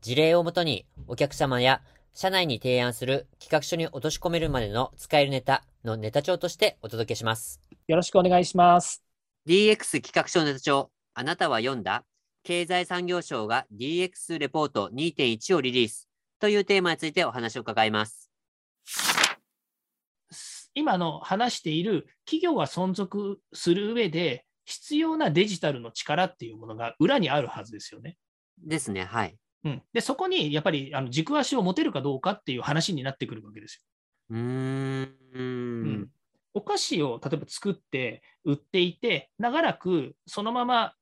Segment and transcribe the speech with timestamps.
[0.00, 1.82] 事例をもとにお客様や
[2.14, 7.60] 社内に提案する企画書に落とし込めるまでの使えるネタのネタ帳としてお届けします。
[7.86, 9.02] よろしくお願いします。
[9.46, 12.04] DX 企画書ネタ帳、あなたは読んだ
[12.42, 16.08] 経済産業省が DX レポート2.1をリリース
[16.40, 18.30] というテーマについてお話を伺います。
[20.74, 28.16] 今の話している企業が存続する上で必要なデジタルの力っていうものが裏にあるはずですよね。
[28.64, 29.36] ですね、はい。
[29.64, 33.82] うん、でそこにやっぱりあの軸足を持てるかどうかっていう話になってくるわけですよ。
[34.30, 36.10] うんうん
[36.54, 40.92] お菓子を例えば作って売っていて、長らくそのまま、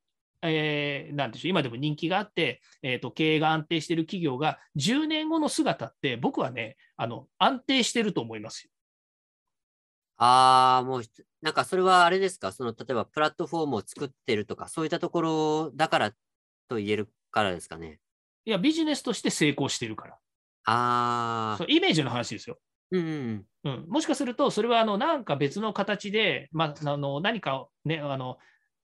[0.42, 8.70] えー、なんでしょう、今でも人気があって、えーと、経営が安定している企業が10年後の姿って、僕はね、あの安定してると思いますよ。
[10.18, 11.02] ああ、もう、
[11.40, 16.10] なんかそれはあれですか、その例えばプラットフォームを作ってるとか、そういったところだから
[16.68, 17.98] と言えるからですかね？
[18.46, 20.14] いや、ビジネスとして成功してるから。
[20.64, 21.64] ああ。
[21.68, 22.58] イメージの話ですよ。
[22.92, 28.38] うん、うん、もしかすると、それはあのなんか別の形で、まあ、あの何か、ね、あの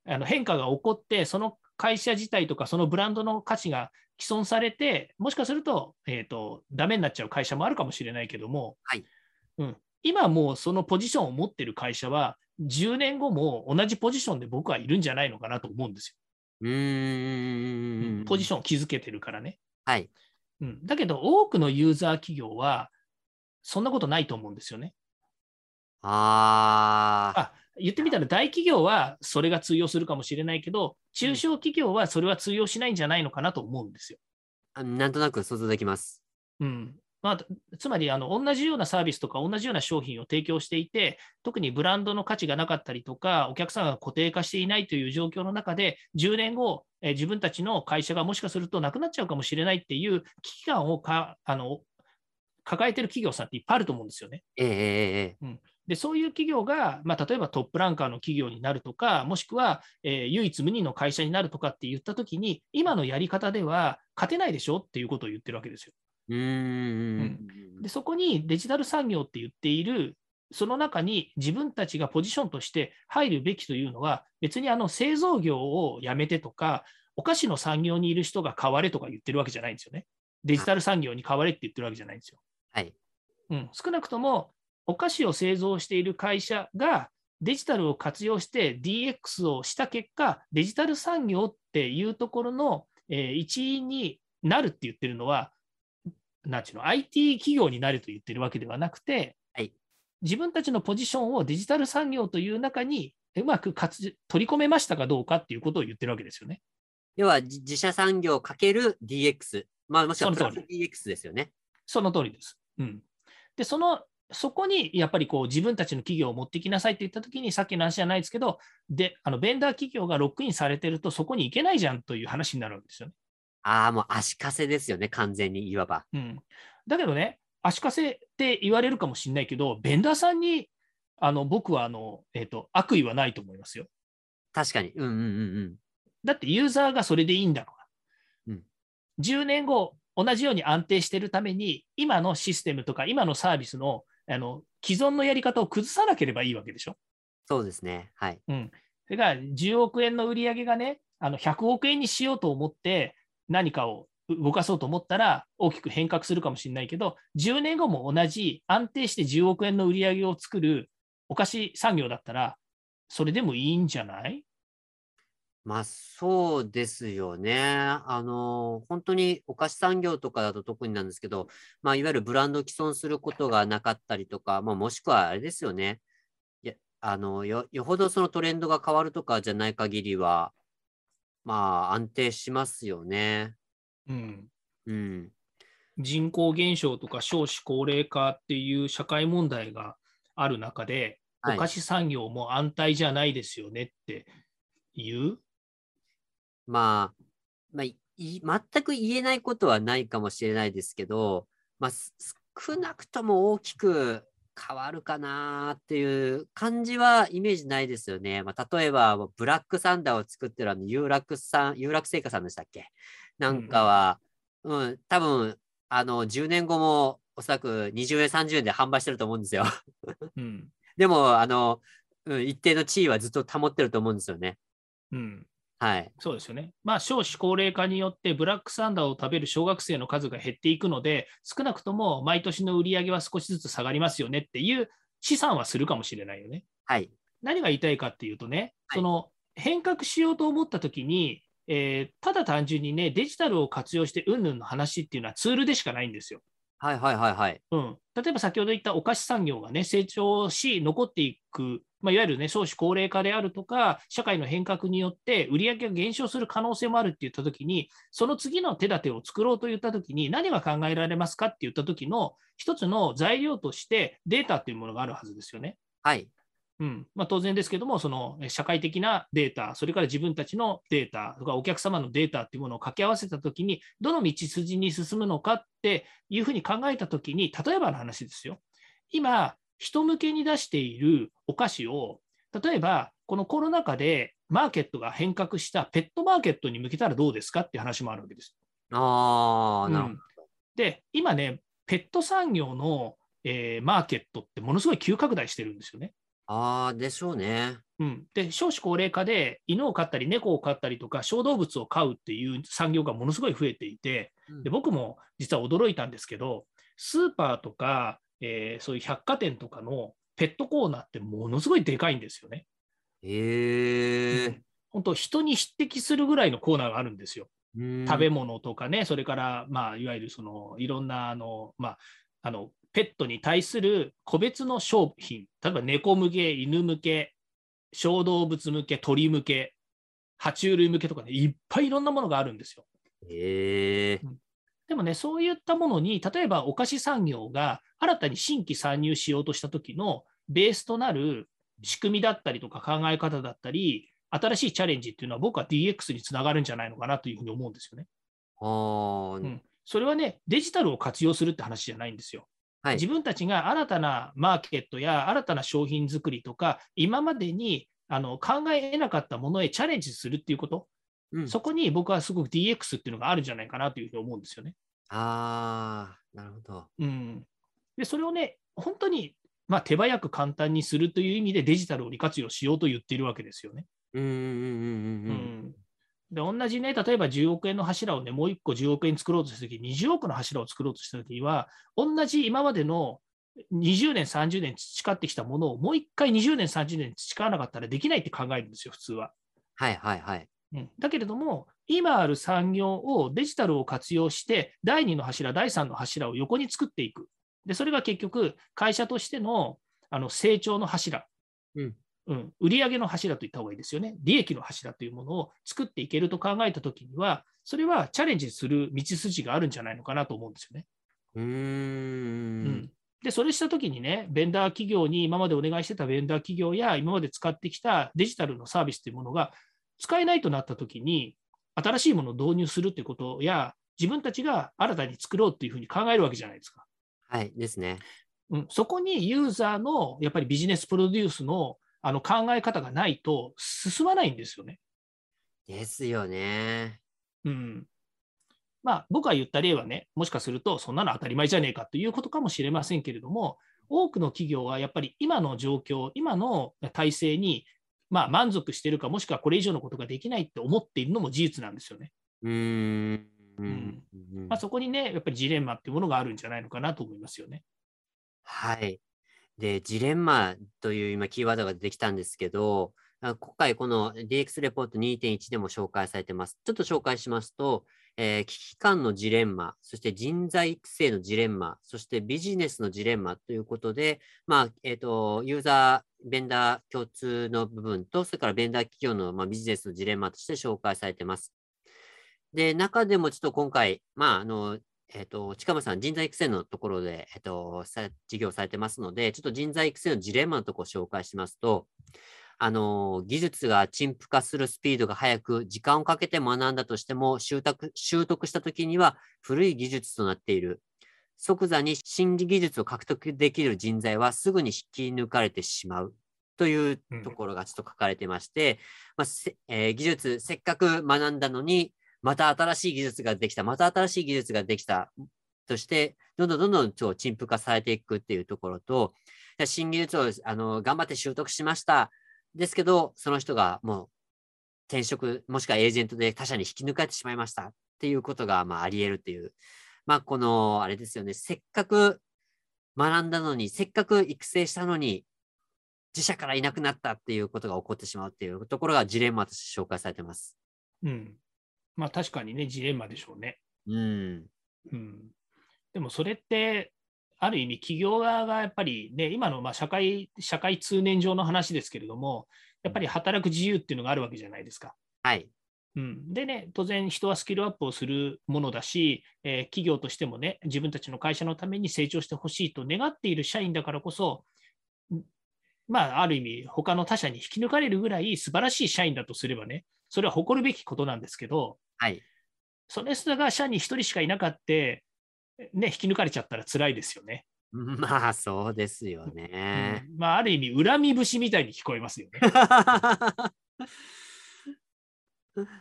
[0.06, 9.04] あの変化が起こって、その会社自体とか、そのブランドの価値が毀損されて、もしかすると、えーと、ダメになっちゃう会社もあるかもしれないけども、はい
[9.58, 16.21] うん、今もうそのポジションを持ってる会社は、10年後も同じポジションで僕はいるんじゃないのかなと思うんですよ。
[16.62, 19.58] うんポジションを築けてるからね。
[19.84, 20.08] はい。
[20.60, 22.90] うん、だけど、多くのユーザー企業は、
[23.62, 24.94] そんなことないと思うんですよね。
[26.02, 27.52] ああ。
[27.76, 34.18] 言ってみたら、大企業はそれが通用するかもしれないけど、中小企業はそれは通用しないんじゃないのかなと思うんですよ。
[34.76, 36.22] うん、なんとなく想像できます。
[36.60, 36.94] うん。
[37.22, 37.38] まあ、
[37.78, 51.80] つまりあの同じようなサービスとか同じような商品を提供していて、特にブランドの価値がなかったりとか、お客さんが固定化していないという状況の中で、10年後、え自分たちの会社がもしかするとなくなっちゃうかもしれないっていう危機感をかあの
[52.64, 54.44] 抱えてる企業さんっていっぱいあると思うんですよね。
[54.56, 65.92] えー、うん、でそういう企業が、まあ、例えばトップランカーの企業になるとか、もしくは、えー、唯一無二の会社になるとかって言ったときに、今のやり方では勝てないでしょっていうことを言ってるわけですよ。
[66.28, 70.16] うん、でそこにデジタル産業って言っている、
[70.52, 76.84] その中に自分たちがポジションとして入るべきというのは、別にあの製造業をやめてとか、
[77.16, 80.06] お菓子の産業にいる人が変われとか言ってるわけじゃないんですよね。
[80.44, 82.38] デジタル産業に変われって言ってるわけじゃないんですよ。
[82.72, 82.94] はい。
[83.50, 84.52] うん、少なくとも、
[84.86, 87.08] お菓子を製造している会社が
[87.40, 95.52] デジタルを活用して DX をした結果、デジタル産業っていうところの、えー、一員になるって言ってるのは、
[96.44, 99.72] なんちゅうの、IT 企業になると言ってるわけではなくて、はい、
[100.22, 106.60] 自分たちのポジションをデジタル産業という中にうまく取り込めましたかどうかっていうことを言ってるわけですよね。
[107.16, 111.52] 要は自社産業かける DX、まあ、もしくは DX ですよね。
[111.86, 112.58] その通りです。
[112.78, 113.02] うん、
[113.56, 114.00] で、その
[114.32, 123.14] そこにやっぱりこう自分たちの企業を持ってきなさいって言ったときに、さっきの話じゃないですけど、であのベンダー企業がロックインされてると、そこに行けないじゃんという話になるわけですよね。
[123.62, 126.04] ああ、もう足かせですよね、完全にいわば。
[126.12, 126.40] うん、
[126.86, 130.68] だけどね、足かせって言われるかもしれないけど、ベンダーさんに
[131.24, 133.86] あの僕はあの、えーと、悪意はないと思いますよ。
[134.52, 134.92] 確かに。
[134.96, 135.74] うんうんうんうん。
[136.24, 137.74] だってユーザーがそれでいいんだか
[138.46, 138.54] ら。
[138.54, 138.62] うん、
[139.20, 146.96] 10年後、同じように安定しているために、今のシステムとか今のサービスのあの既存のやり方を崩さなければいいわけでしょ。
[147.46, 148.10] そうですね。
[148.16, 148.40] はい。
[148.48, 148.70] うん。
[149.06, 153.14] それから10億円の売り上げがね、あの100億円にしようと思って
[153.52, 160.90] 何かを動かそうと思ったら大きく変革するかもしれないけど、10年後も同じ安定して10億円の売り上げを作る
[161.28, 162.56] お菓子産業だったら、
[163.08, 164.44] それでもいいんじゃない？
[165.64, 167.60] まあそうですよね。
[167.62, 171.46] あの、本当にお菓子産業とかだと特になんですけど、
[171.82, 176.00] まあいわゆるブランドを既存することがなかったりとか、まあもしくはあれですよね。
[176.64, 180.52] いや、あの、よ、よほどそのトレンドが変わるとかじゃない限りは、
[181.44, 183.54] まあ安定しますよね。
[184.08, 184.48] うん。
[184.86, 185.30] うん。
[185.98, 189.96] 人口減少とか少子高齢化っていう社会問題が
[190.34, 194.26] ある中で、お菓子産業も安泰じゃないですよねって
[194.94, 195.38] 言う、
[196.66, 197.24] まあ、
[197.72, 201.46] まあ、い全く言えないことはないかもしれないですけど、
[201.78, 204.22] まあ、少なくとも大きく
[204.60, 208.42] 変わるかなっていう感じはイメージないですよね。
[208.42, 212.90] まあ、例えば、ブラックサンダーを作ってるあの、有楽さん、有楽製菓さんでしたっけ？
[213.38, 214.20] なんかは、
[214.64, 215.58] うん、うん、多分、
[215.88, 219.64] あの、10年後もおそらく20円、30円で販売してると思うんですよ。
[220.36, 221.80] うん、 でも、あの、
[222.26, 224.58] うん、一定の地位はずっと保ってると思うんですよね。
[225.10, 225.46] うん。
[225.82, 226.12] はい。
[226.20, 226.70] そうですよね。
[226.84, 234.88] まあ、少子高齢化によってブラックサンダーを食べる小学生の数が減っていくので、少なくとも毎年の売り上げは少しずつ下がりますよねっていう
[235.20, 236.62] 試算はするかもしれないよね。
[236.84, 237.10] はい。
[237.42, 246.42] 何が言いたいかっていうとね、はい、その変革しようと思ったときに、えー、ただ単純にね、デジタルを活用してうんぬんの話っていうのはツールでしかないんですよ。
[246.78, 247.60] はいはいはいはい。
[247.72, 265.78] うん、例えば先ほど言ったお菓子産業がね、成長し、残っていく、まあ、いわゆるね、少子高齢化であるとか、社会の変革によって売上が減少する可能性もあるって言ったときに、その次の手立てを作ろうと言ったときに、何が考えられますかって言ったときの一つの材料としてデータっていうものがあるはずですよね。
[266.02, 266.28] はい。
[266.80, 278.60] うんまあ、当然ですけども、その社会的なデータ、それから自分たちのデータとかお客様のデータっていうものを掛け合わせたときに、どの道筋に進むのかっていうふうに考えたときに、例えばの話ですよ。
[279.12, 282.20] 今、人向けに出しているお菓子を、
[282.62, 288.54] 例えばこのコロナ禍でマーケットが変革したペットマーケットに向けたらどうですかっていう話もあるわけです。
[288.92, 290.18] あなるほど、うん、
[290.76, 296.12] で、今ね、ペット産業の、えー、マーケットってものすごい急拡大してるんですよね。
[296.46, 297.78] ああ、でしょうね。
[297.98, 304.32] うん、で少子高齢化で犬を飼ったり猫を飼ったりとか小動物を飼うっていう産業がものすごい増えていて、
[304.62, 306.64] で僕も実は驚いたんですけど
[306.96, 312.66] スーパーとか、えー、そういう百貨店とかのペットコーナーってものすごいでかいんですよね。
[313.22, 317.48] へえ、うん、本当人に匹敵するぐらいのコーナーがあるんですよ。
[317.74, 321.98] 食べ物とかねそれから、まあ、いわゆるそのいろんなあの、まあ、
[322.42, 327.34] あのペットに対する個別の商品、例えば猫向け、犬向け、
[327.92, 329.74] 小動物向け、鳥向け、
[330.38, 332.84] 爬虫類向けとかね、いっぱいいろんなものがあるんですよ。
[333.28, 334.36] へうん、
[334.92, 341.48] でもね、そういったものに、例えばお菓子産業が新たに新規参入しようとした時のベースとなる
[341.82, 348.06] 仕組みだったりとか考え方だったり、新しいチャレンジっていうのは僕は DX につながるんじゃないのかなというふうに思うんですよね。
[348.60, 352.46] あうん、それはね、デジタルを活用するって話じゃないんですよ。
[352.82, 360.86] はい、自分たちが新たなマーケットや新たな商品作りとか、今までにあの考え得なかったものへチャレンジするっていうこと、
[361.32, 364.74] うん、そこに僕はすごく DX っていうのがあるんじゃないかなというふうに思うんですよね。
[365.08, 366.86] ああ、なるほど。
[366.98, 367.44] うん、
[367.96, 369.34] でそれをね、本当に、
[369.68, 373.86] まあ、手早く簡単にするという意味でデジタルを利活用しようと言っているわけですよね。
[374.14, 375.74] うんうんうんうん
[376.32, 376.54] うん。
[376.54, 383.20] で、同じね、例えば10億円の柱をね、もう1個10億円作ろうとしたとき、20億の柱を作ろうとしたときには、同じ今までの
[383.72, 389.32] 20年、30年培ってきたものをもう1回20年、30年培わなかったらできないって考えるんですよ、普通は。
[389.74, 390.48] はいはいはい。
[390.74, 397.28] うん、だけれども、今ある産業をデジタルを活用して、第2の柱、第3の柱を横に作っていく。
[397.66, 399.78] で、それが結局、会社としての
[400.10, 401.26] あの成長の柱、
[401.74, 401.94] うん、
[402.26, 404.14] うん、売上の柱と言った方がいいですよね。
[404.22, 410.86] 利益の柱というものを作っていけると考えたときには、それはチャレンジする道筋があるんじゃないのかなと思うんですよね。
[411.34, 411.48] うんう
[412.68, 419.52] んで、それしたときにね、ベンダー企業に今までお願いしてたベンダー企業や今まで使ってきたデジタルのサービスというものが
[420.02, 421.36] 使えないとなったときに、
[421.76, 426.84] 新しいものを導入するということや、自分たちが新たに作ろうというふうに考えるわけじゃないですか。
[427.28, 428.00] はいですね。
[428.50, 434.80] うん、そこにユーザーのやっぱりビジネスプロデュースのあの考え方がないと進まないんですよね。
[435.68, 437.00] ですよね。
[437.44, 437.86] うん。
[438.82, 447.64] まあ、僕が言った例はね、もしかすると、そんなの当たり前じゃねえかということかもしれませんけれども、多くの企業はやっぱり今の状況、今の体制に、
[448.12, 452.12] まあ、満足しているか、もしくはこれ以上のことができないって思っているのも事実なんですよね。
[452.42, 453.26] うん
[453.58, 454.02] うん
[454.48, 457.62] まあ、そこにね、やっぱりジレンマっていうものがあるんじゃないのかなと思いますよね。
[458.44, 459.00] はい。
[459.56, 462.92] で、ジレンマという今キーワードが出てきたんですけど、
[463.22, 466.58] 今回この DX レポート2.1でも紹介されてます。
[466.66, 481.52] ちょっと紹介しますと、えー、危機感のジレンマ、そして人材育成のジレンマ、そしてビジネスのジレンマということで、まあ、えっ、ー、と、ユーザー、ベンダー共通の部分と、それからベンダー企業の、まあ、ビジネスのジレンマとして紹介されています。
[482.52, 484.78] で、中でもちょっと今回、まあ、あの、
[485.14, 487.84] えっ、ー、と、近間さん、人材育成のところで、えっ、ー、と、
[488.28, 491.86] 事業されてますので、ちょっと人材育成のジレンマのところを紹介しますと、
[492.64, 500.80] あの、技術が陳腐化するスピードが速く、時間をかけて学んだとしても習得、習得したときには古い技術となっている。
[501.38, 506.14] 即座に新技術を獲得できる人材はすぐに引き抜かれてしまう。
[506.56, 508.78] というところがちょっと書かれてまして、うん、
[509.16, 509.26] まあ
[509.66, 515.10] えー、技術、せっかく学んだのに、また新しい技術ができた、また新しい技術ができた
[515.66, 519.14] として、どんどんどんどん超陳腐化されていくっていうところと、
[519.64, 522.12] 新技術をあの頑張って習得しました。
[522.54, 524.08] ですけど、その人がもう
[524.88, 529.52] 転職、もしくはエージェントで他社に引き抜かれてしまいましたっていうことがまああり得るっていう。
[530.04, 532.20] まあ、この、あれですよね、せっかく
[532.96, 535.24] 学んだのに、せっかく育成したのに、
[536.14, 540.58] 自社からいなくなったっていうことが起こってしまうっていうところがジレンマとして紹介されてます。
[541.02, 541.32] うん。
[541.96, 543.58] まあ確かにね、ジレンマでしょうね。
[543.86, 544.46] うん。
[544.92, 545.30] うん、
[545.94, 546.92] でもそれって、
[547.44, 552.46] ある意味、企業側がやっぱりね、今のまあ社会社会通念上の話ですけれども、
[552.84, 554.94] やっぱり働く自由っていうのがあるわけじゃないですか。
[555.24, 555.48] はい。
[555.96, 564.44] うん、でね、当然、人はスキルアップをするものだし、えー、企業としてもね、自分たちの会社のために成長してほしいと願っている社員だからこそ、
[565.88, 572.22] まあ、ある意味、他の他社に引き抜かれるぐらい素晴らしい社員だとすればね、それは誇るべきことなんですけど、はい、
[572.86, 575.02] それすらが社に1人しかいなかった、
[575.72, 577.46] ね、引き抜かれちゃったら辛いですよね。
[577.72, 580.04] まあ、そうですよね。
[580.10, 582.40] うん、まあ、ある意味、恨み節みたいに聞こえますよね。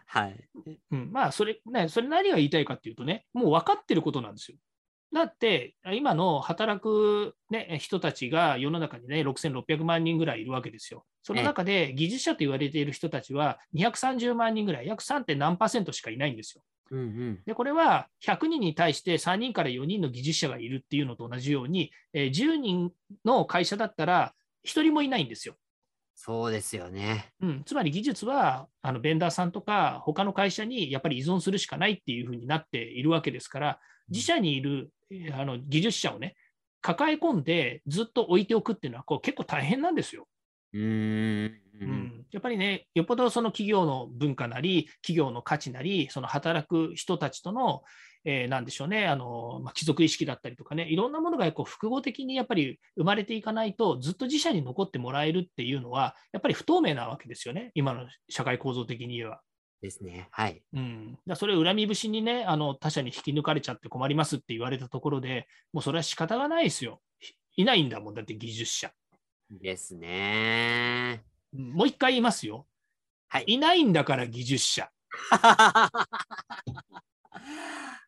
[0.05, 0.49] はい。
[0.91, 4.57] うん、まあ、それ、ね、それ何が言いたいかっていうとね、もう分かってることなんですよ。
[5.13, 11.05] だって、今の働く、ね、人たちが世の中にね、6600万人ぐらいいるわけですよ。
[11.21, 15.35] その中で技術者と言われている人たちは230万人ぐらい、約 3.
[15.37, 16.63] 何パーセントしかいないんですよ。
[16.91, 22.91] うんうん、でこれは100人に対して3人から4人の技術者がいるっていうのと同じように、えー、10人
[23.23, 24.33] の会社だったら
[24.67, 25.55] 1人もいないんですよ。
[26.15, 27.31] そうですよね。
[27.41, 33.79] うん、つまり技術はあのベンダーさんとか他の会社にやっぱり依存するしかないっていうふうになっているわけですから、
[34.11, 34.91] 自社にいる
[35.33, 36.35] あの技術者をね、
[36.81, 40.27] 抱え込んでずっと置いておくっていうのはこう結構大変なんですよ。
[40.73, 41.51] うん
[41.81, 47.83] うん、やっぱりね、よっぽどその企業の文化なり、企業の価値なり、その働く人たちとの、
[48.23, 59.41] えー、なんでしょうね、あのまあ、貴族意識だったりとかね、いろんなものがこう複合的にやっぱり生まれていかないと、ずっと自社に残ってもらえるっていうのは、やっぱり不透明なわけですよね、今の社会構造的に言えば。
[59.81, 60.27] ですね。
[60.31, 60.61] はい。
[60.73, 67.01] うん、だそれを恨み節にね、あの他社に引き抜かれちゃって困りますって言われたところで、もうそれは仕方がないですよ。
[67.57, 68.91] いないんだもん、だって技術者。
[69.49, 71.23] ですね。
[71.51, 72.67] もう一回言いますよ。
[73.27, 73.45] はい。
[73.47, 74.89] いないんだから技術者。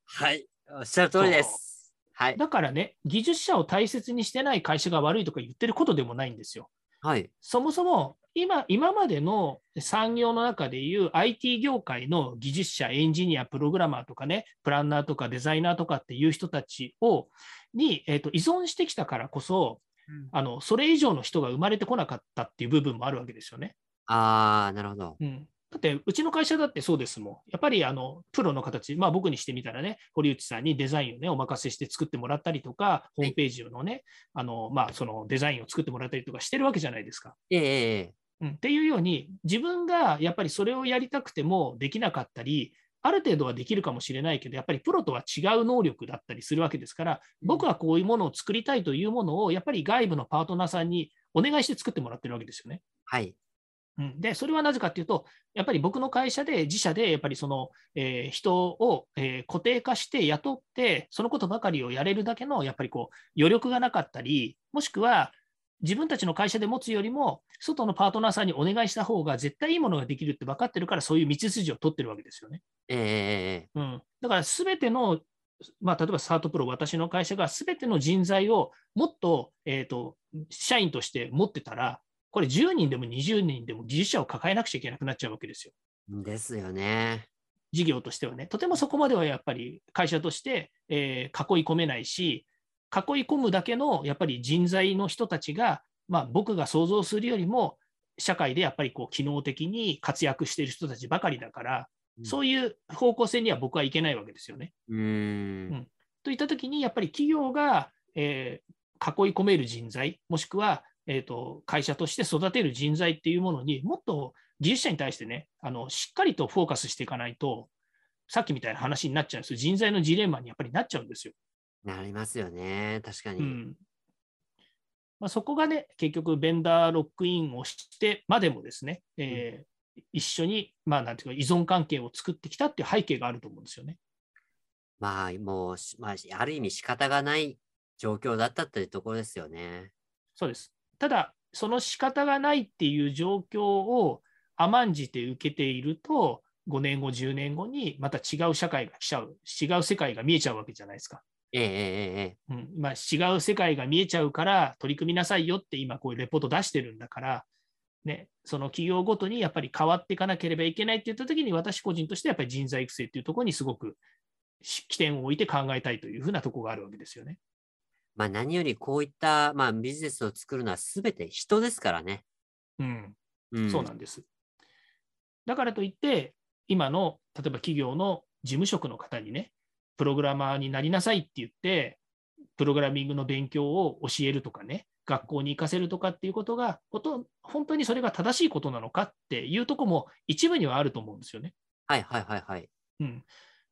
[0.05, 0.47] はい。
[0.69, 1.93] おっしゃる通りです。
[2.13, 2.37] はい。
[2.37, 6.69] だからね、技術者を大切にしてない会社が悪いとか言ってることでもないんですよ。
[7.01, 7.29] はい。
[7.41, 17.27] そもそも今今までの産業の中でいう IT 業界の技術者、エンジニア、プログラマーとかね、プランナーとかデザイナーとかっていう人たちを
[17.73, 23.75] に、えーと、依存してきたからこそ、うん、あの、それ以上の人が生まれてこなかったっていう部分もあるわけですよね。
[24.07, 25.17] ああ、なるほど。
[25.19, 27.51] うん、だって、うちの会社だってそうですもん。
[27.51, 37.35] やっぱりあのプロの形、まあ、僕にしてみたらね、堀内さんにデザインを、ね、お任せして作ってもらったりとか、ホームページのね、あのまあ、そのデザインを作ってもらったりとかしてるわけじゃないですか。
[37.49, 38.13] ええ
[38.43, 52.81] うん、っていうように、自分がやっぱりそれをやりたくてもできなかったり、ある程度はできるかもしれないけど、やっぱりプロとは違う能力だったりするわけですから、僕はこういうものを作りたいというものを、やっぱり外部のパートナーさんにお願いして作ってもらってるわけですよね。
[53.05, 53.33] はい。
[53.97, 65.31] うん、で、それはなぜかというと、やっぱり僕の会社で、自社で、やっぱりその、えー、人を、えー、固定化して雇って、そのことばかりをやれるだけの、やっぱりこう、余力がなかったり、もしくは、
[65.83, 72.61] 自分たちの会社で持つよりも、外のパートナーさんにお願いした方が絶対いいものができるって分かってるから、そういう道筋を取ってるわけですよね。
[72.87, 75.19] えー、うん、だから、すべての、
[75.81, 80.17] まあ、例えばスタートプロ、私の会社がすべての人材をもっと,、えーと
[80.49, 81.99] 社員として持ってたら、
[82.31, 85.73] これ10人でも20人でも技術者を抱えなくちゃいけなくなっちゃうわけですよ。
[86.09, 87.25] ですよね。
[87.71, 92.45] 事業としてはね、とてもそこまではやっぱり会社として、えー、囲い込めないし、
[92.93, 97.77] 囲い込むだけのやっぱり人材の人たちが、まあ、僕が想像するよりも、
[98.19, 101.87] 社会でやっぱりこう機能的に活躍している人たちばかりだから、
[102.19, 104.71] うん、そういう方向性には僕はいけないわけですよね。
[104.87, 105.87] うん、うん、
[106.23, 117.67] といったときに、やっぱり企業が、えー、囲い込める人材、もしくはえーと、会社として育てる人材っていうものにもっと技術者に対してねあのしっかりとフォーカスしていかないと
[118.27, 121.33] さっきみたいな話になっちゃうんですよ人材のジレンマにやっぱりなっちゃうんですよ。
[121.83, 123.39] なりますよね確かに。
[123.39, 123.73] うん
[125.23, 133.97] まあ、そこがね、結局、ベンダーロックインをしてまでもですね、えー、一緒に、まあ、なんていうか、依存関係を作ってきたっていう背景があると思うんですよね。
[134.99, 137.57] まあ、もう、まあ、ある意味仕方がない
[137.97, 139.91] 状況だったというところですよね。
[140.35, 140.73] そうです。
[140.99, 144.23] ただ、その仕方がないっていう状況を
[144.57, 151.23] 甘んじて受けていると、5年後、10年後にまた違う社会が来ちゃう、違う世界が見えちゃうわけじゃないですか。
[151.55, 157.45] ええええうんまあ、違う世界が見えちゃうから取り組みなさいよって今こういうレポート出してるんだから、
[158.05, 163.95] ね、その企業ごとにやっぱり変わっていかなければいけないって言ったときに私個人としてやっぱり人材育成っていうところにすごく
[164.63, 167.37] 起点を置いて考えたいというふうなところがあるわけですよね。
[168.15, 172.23] まあ何よりこういった、まあ、ビジネスを作るのはすべて人ですからね。
[172.79, 173.13] うん、
[173.51, 174.23] うん、そうなんです。
[175.45, 176.33] だからといって、
[176.67, 179.51] 今の例えば企業の事務職の方にね、
[179.97, 181.99] プログラマーになりなさいって言って、
[182.57, 186.79] プログラミングの勉強を教えるとかね、学校に行かせるとかっていうことが、
[187.41, 191.53] 本当にそれが正しいことなのかっていうとこも一部にはあると思うんですよね。
[191.87, 192.69] はいはいはいはい。
[192.99, 193.23] うん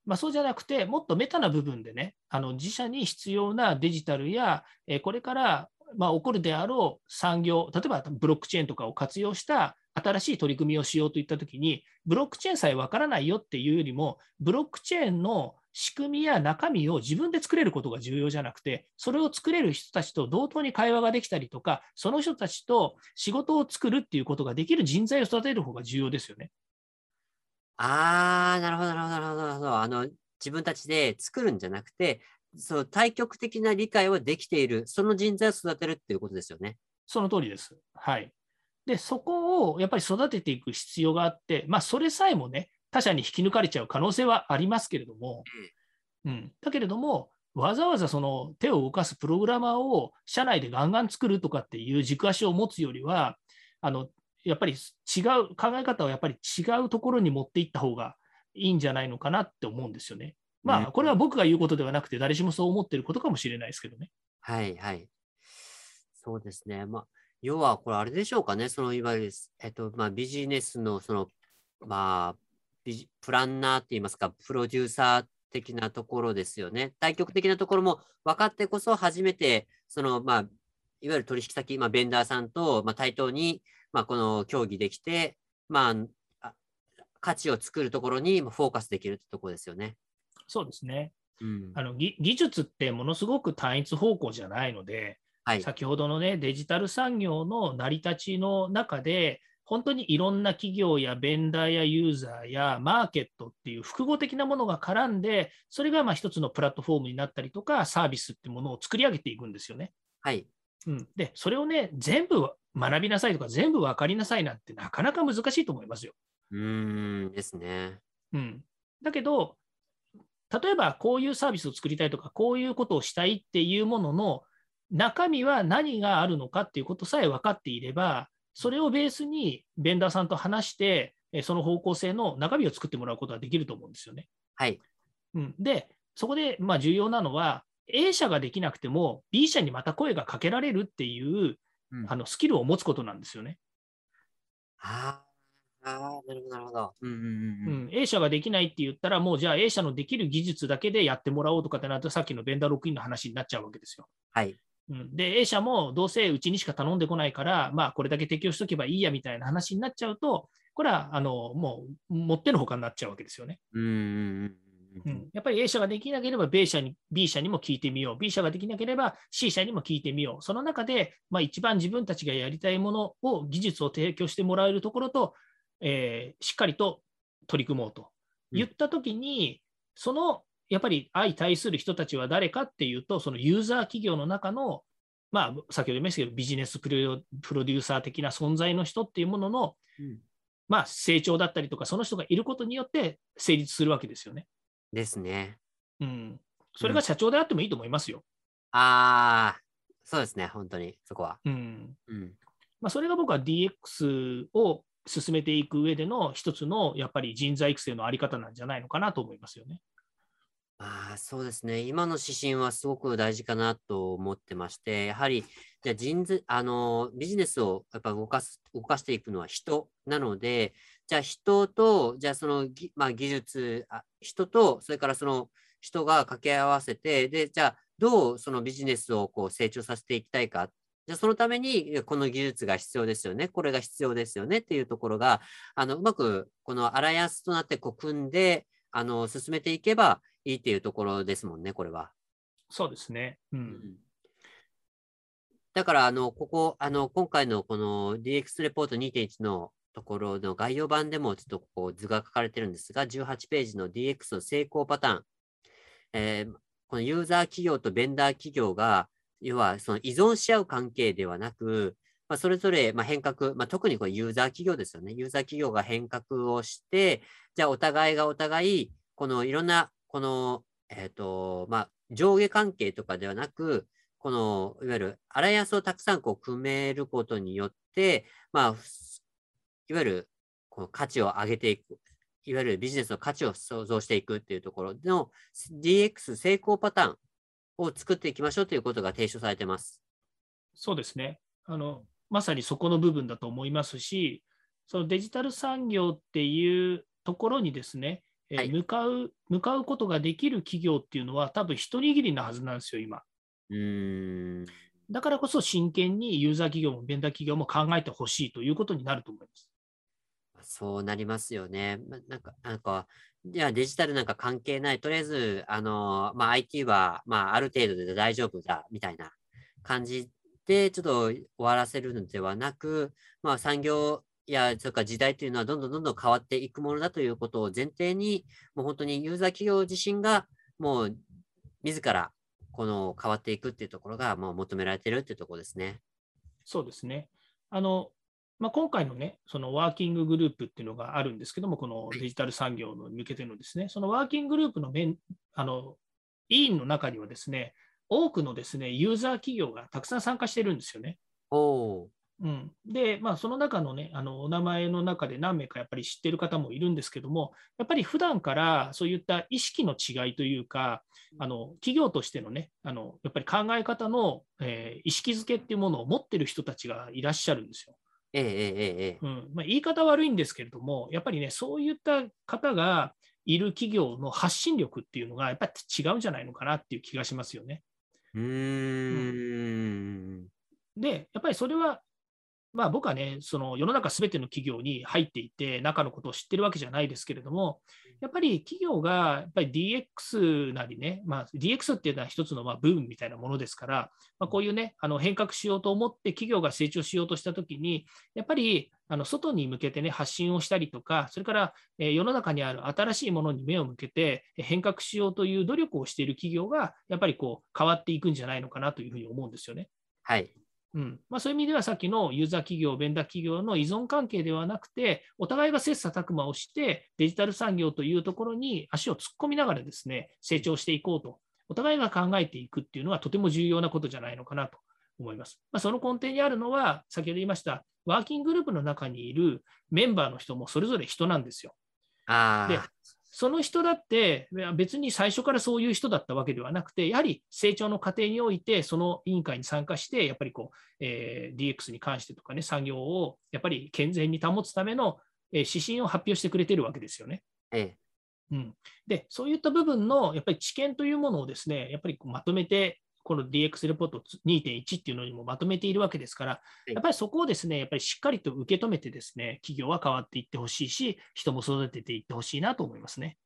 [0.05, 26.51] まあ、そうじゃなくて、もっとメタな部分でね、あの自社に必要なデジタルや、えこれからまあ起こるであろう産業、例えばブロックチェーンとかを活用した新しい取り組みをしようといったときに、ブロックチェーンさえわからないよっていうよりも、ブロックチェーンの仕組みや中身を自分で作れることが重要じゃなくて、それを作れる人たちと同等に会話ができたりとか、その人たちと仕事を作るっていうことができる人材を育てる方が重要ですよね。
[27.77, 29.77] ああ、なるほど、なるほど、なるほど。
[29.79, 30.07] あの、
[30.39, 32.21] 自分たちで作るんじゃなくて、
[32.57, 36.77] その対極的な理解はできている、その人材を育てるっていうことですよね。
[37.05, 37.75] その通りです。
[37.93, 38.31] はい。
[38.85, 45.43] で、そこをやっぱり育てていく必要があって、まあ、それさえもね、他者に引き抜かれちゃう可能性はありますけれども、
[46.25, 53.37] うん、だけれども、わざわざその手を動かすプログラマーを社内でガンガン作るとかっていう軸足を持つよりは、
[53.81, 54.07] あの
[54.43, 58.15] やっぱり違う考え方をやっぱり違うところに持っていった方が
[58.53, 60.35] いいんじゃないのかなって思うんですよね。
[60.63, 64.09] まあ、これは僕が言うことではなくて、誰しもそう思ってることかもしれないですけどね。
[64.41, 65.07] はいはい。
[66.13, 66.85] そうですね。
[66.85, 67.07] まあ、
[67.41, 68.69] 要はこれあれでしょうかね。
[68.69, 69.31] そのいわゆる、
[69.63, 71.27] えっと、まあ、ビジネスのその、
[71.79, 76.93] まあ、プランナーって言いますか、プロデューサー的なところですよね。
[76.99, 80.39] 対極的なところも分かってこそ初めて、その、まあ、
[81.01, 85.37] いわゆる取引先、まあ、ベンダーさんと、まあ、対等に、まあ、この協議できて、
[85.69, 85.95] ま
[86.41, 86.53] あ、
[87.19, 89.95] 価値を作るところにフォーカスできるってところですよね。
[90.51, 91.13] そうですね。
[91.39, 109.93] うん、あの技術ってものすごく単一方向じゃないので、はい、先ほどのね、デジタル産業の成り立ちの中で、本当にいろんな企業やベンダーやユーザーやマーケットっていう複合的なものが絡んで、それがまあ一つのプラットフォームになったりとか、サービスってものを作り上げていくんですよね。
[110.19, 110.45] はい。
[110.85, 116.11] うん、で、それをね、全部学びなさいとか、全部分かりなさいなんてなかなか難しいと思いますよ。
[116.51, 118.01] うんですね。
[118.33, 118.61] うん。
[119.01, 119.55] だけど、
[120.51, 124.43] 例えばこういうサービスを作りたいとか、こういうことをしたいっていうものの
[124.91, 134.27] 中身は何があるのかっていうことさえ分かっていれば、それをベースにベンダーさんと話して、その方向性の中身を作ってもらうことができると思うんですよね。
[134.55, 134.79] はい。
[135.33, 141.55] うん、で、そこでまあ重要なのは、A 社ができなくても B 社にまた声がかけられるっていう、
[141.91, 143.57] うん、あのスキルを持つことなんですよね。
[144.81, 145.23] あ
[145.83, 146.93] あ、なるほど、なるほど。
[147.01, 154.07] うんうんうんうん、A 社ができないって言ったら、もうじゃあ A 社のできる技術だけでやってもらおうとかってなると、さっきのベンダーロックインの話になっちゃうわけですよ。
[154.31, 154.55] はい。
[154.89, 163.59] うん、で、A 社もどうせうちにしか頼んでこないから、まあ、これだけ適用しとけばいいやみたいな話になっちゃうと、これはあのもう持ってのほかになっちゃうわけですよね。
[163.73, 164.55] うん
[165.05, 168.17] うん、やっぱり A 社ができなければ B 社に B 社にも聞いてみよう。
[168.17, 170.43] B 社ができなければ C 社にも聞いてみよう。
[170.43, 175.33] その中で、まあ、一番自分たちがやりたいものを、技術を提供してもらえるところと、
[175.81, 177.01] えー、しっかりと
[177.47, 178.09] 取り組もうと
[178.51, 179.59] 言ったときに、うん、
[179.95, 184.83] そのやっぱり相対する人たちは誰かっていうと、そのユーザー企業の中の、
[185.33, 186.95] まあ、先ほど言いましたけど、ビジネスプロ
[187.65, 190.19] デューサー的な存在の人っていうものの、うん、
[190.69, 194.47] まあ、成長だったりとか、その人がいることによって成立するわけですよね。
[194.93, 195.57] ですね。
[195.99, 196.39] うん。
[196.73, 198.19] それが社長であってもいいと思いますよ。
[198.19, 198.23] うん、
[198.71, 199.59] ああ、
[200.05, 201.37] そうですね、本当に、そこは。
[201.43, 201.97] うん。
[202.07, 202.33] うん、
[202.79, 209.79] まあ、それが僕は DX を進めていく上での一つのやっぱり人材育成のあり方なんじゃないのかなと思いますよね。
[210.83, 211.81] あ、そうですね。
[211.81, 215.45] 今の指針はすごく大事かなと思ってまして、やはり、
[215.83, 220.73] じゃあ人、あの、ビジネスをやっぱ動かす、動かしていくのは人なので、
[221.05, 225.49] じゃあ人と、じゃあその、まあ、技術あ、人と、それからその
[225.81, 230.71] 人が掛け合わせて、で、じゃあどうそのビジネスをこう成長させていきたいか
[231.07, 235.41] じゃあそのためにこの技術が必要ですよね、これが必要ですよねっていうところが、
[235.75, 242.11] あのうまくこのアライアンスとなってこう組んであの進めていけばいいっていうところですもんね、これは。
[242.69, 243.37] そうですね。
[243.51, 243.97] うん、
[245.73, 255.23] だから、あの、ここ、あの、今回のこの DX レポート2.1のところの概要版でもちょっとこう図が書かれてるんですが、18ページの DX の成功パターン。
[256.13, 256.53] えー、
[256.87, 259.07] このユーザー企業とベンダー企業が、
[259.41, 261.95] 要はその依存し合う関係ではなく、
[262.29, 265.11] まあ、それぞれま変革、まあ、特にこれユーザー企業ですよね。
[265.11, 267.21] ユーザー企業が変革をして、
[267.55, 278.75] じゃあお互いがお互い、このいろんな、この、えっ、ー、と、まあ、上下関係とかではなく、この、いわゆるアライアンスをたくさんこう組めることによって、まあ、
[279.89, 280.29] いわゆる
[280.69, 281.99] この価値を上げていく、
[282.45, 285.31] いわゆるビジネスの価値を創造していくっていうところの
[285.83, 287.17] DX 成功パターン
[287.77, 290.01] を作っていきましょうということが提唱されています。
[290.73, 291.39] そうですね。
[291.65, 294.43] あの、まさにそこの部分だと思いますし、
[294.87, 303.21] そのデジタル産業っていうところにですね、はい、向かう、向かうことができる企業っていうのは多分一握りなはずなんですよ、今。
[303.69, 304.65] うん
[305.09, 309.70] だからこそ真剣にユーザー企業もベンダー企業も考えてほしいということになると思います。
[310.63, 311.97] そうなりますよね。
[312.27, 313.07] なんか、なんか、
[313.45, 314.99] じゃあデジタルなんか関係ない。
[314.99, 319.31] とりあえず、あの、まあ、IT は、まあ、ある程度で大丈夫だ、みたいな
[319.83, 320.29] 感じ
[320.67, 328.45] で、ちょっと終わらせるのではなく、まあ、産業や、そか時代というのはどんどんどんどん変わっていくものだということを前提に、
[328.75, 330.47] もう本当にユーザー企業自身が、
[330.77, 331.17] もう、
[331.83, 332.31] 自ら
[332.71, 335.99] この変わっていくっていうところが、まあ、求められてるっていうところですね。
[336.65, 337.27] そうですね。
[337.69, 338.11] あの、
[338.61, 345.15] まあ、今回のね、そのワーキンググループっていうのがあるんですけども、このデジタル産業に向けてのですね、そのワーキンググループの面
[345.55, 345.95] あの
[346.47, 347.73] 委員の中にはですね、
[348.07, 351.17] 多くのですね、ユーザー企業がたくさん参加してるんですよね。
[351.49, 352.07] お
[352.43, 361.01] うん、で、まあ、その中のね、あのお名前の中で何名かやっぱり知ってる方もいるんですけども、やっぱり普段からそういった意識の違いというか、
[361.39, 367.95] あの企業としてのね、あのやっぱり考え方の、えー、意識づけっていうものを持ってる人たちがいらっしゃるんですよ。
[368.33, 369.51] ええええうん。
[369.53, 373.13] まあ、言い方悪いんですけれども、やっぱりね、そういった方が
[373.45, 377.83] いる企業の発信力っていうのが、やっぱり違うんじゃないのかなっていう気がしますよね。
[378.33, 380.47] うん、
[380.95, 382.01] で、やっぱりそれは
[382.73, 387.81] まあ、僕はね、その世の中すべての企業に入っていて、中のことを知ってるわけじゃないですけれども、
[388.21, 398.05] やっぱり企業がやっぱり DX なりね、まあ、DX っていうのは一つのまあブームみたいなものですから、まあ、こういうね、あの変革しようと思って企業が成長しようとしたときに、
[398.35, 409.89] やっぱりあの外に向けてね、発信をしたりとか、それから、え世の中にある新しいものに目を向けて変革しようという努力をしている企業が、やっぱりこう変わっていくんじゃないのかなというふうに思うんですよね。
[410.23, 410.53] はい。
[410.93, 424.77] うんまあ、そういう意味ではさっきのユーザー企業、ベンダー企業の依存関係ではなくて、お互いが切磋琢磨をして、デジタル産業というところに足を突っ込みながらですね、成長していこうと、お互いが考えていくっていうのはとても重要なことじゃないのかなと
[425.17, 425.61] 思います。
[425.71, 431.73] まあ、その根底にあるのは、先ほど言いました、ワーキンググループの中にいるメンバーの人もそれぞれ人なんですよ。
[432.67, 432.79] で
[433.31, 445.17] その人だって別に最初からそういう人だったわけではなくて、やはり成長の過程において、その委員会に参加して、やっぱりこう、えー、DX に関してとかね、産業をやっぱり健全に保つための、
[445.53, 447.43] え指針を発表してくれてるわけですよね。
[447.73, 447.97] ええ
[448.51, 448.73] うん、
[449.07, 463.37] でそういった部分のやっぱり知見というものをですね、やっぱりまとめてこの DX レポート2.1っていうのにもまとめているわけですから、やっぱりそこをですね、やっぱりしっかりと受け止めてですね、企業は変わっていってほしいし、人も育てていってほしいなと思いますね。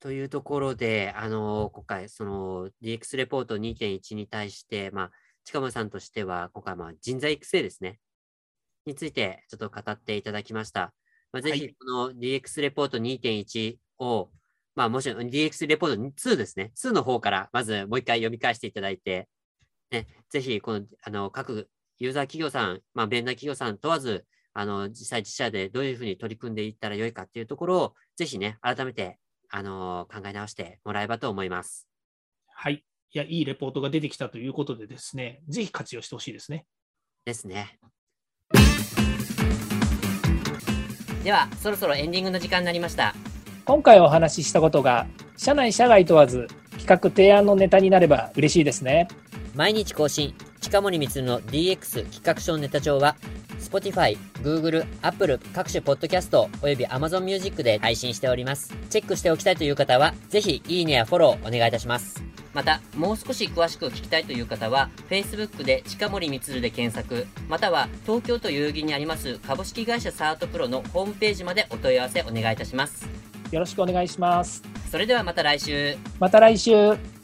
[0.00, 5.10] というところで、あの今回、その DX レポート2.1に対して、まあ、
[5.44, 8.00] 近森さんとしては、今回、まあ、人材育成ですね、
[8.84, 10.92] についてちょっと語っていただきました。
[11.32, 14.30] まあ、ぜひ、この DX レポート2.1を、
[14.74, 16.72] まあ、もしろん DX レポート2ですね。
[16.76, 19.28] 2の方からまずもう一回読み返していただいて、
[19.90, 29.18] ね、ぜひこのあの各ユーザー企業さん、まあ、ベンダー企業さん問わず、あの実際自社でどういうふうに取り組んでいったらよいかっていうところを、ぜひね、改めて
[29.50, 31.88] あの考え直してもらえばと思います。
[32.48, 32.84] はい。
[33.14, 36.66] いや、いいレポートが出てきたということでですね、ぜひ活用してほしいですね。
[37.24, 37.78] ですね。
[41.22, 43.14] では、そろそろエンディングの時間になりました。
[43.64, 46.48] 今回お話ししたことが、社内社外問わず、
[46.78, 49.06] 企画提案のネタになれば嬉しいですね。
[49.54, 53.14] 毎日更新、近森光の DX 企画書ネタ帳は、
[53.60, 58.74] Spotify、Google、Apple 各種ポッドキャストおよび Amazon Music で配信しております。
[58.90, 62.20] チェックしておきたいという方は、ぜひいいねやフォローお願いいたします。
[62.52, 73.31] また、もう少し詳しく聞きたいという方は、Facebook で近森光で検索、または東京都遊戯にあります株式会社サートプロのホームページまでお問い合わせお願いいたします。
[73.52, 74.62] よろしくお願いします。
[74.90, 75.96] それではまた来週。
[76.18, 77.21] また来週。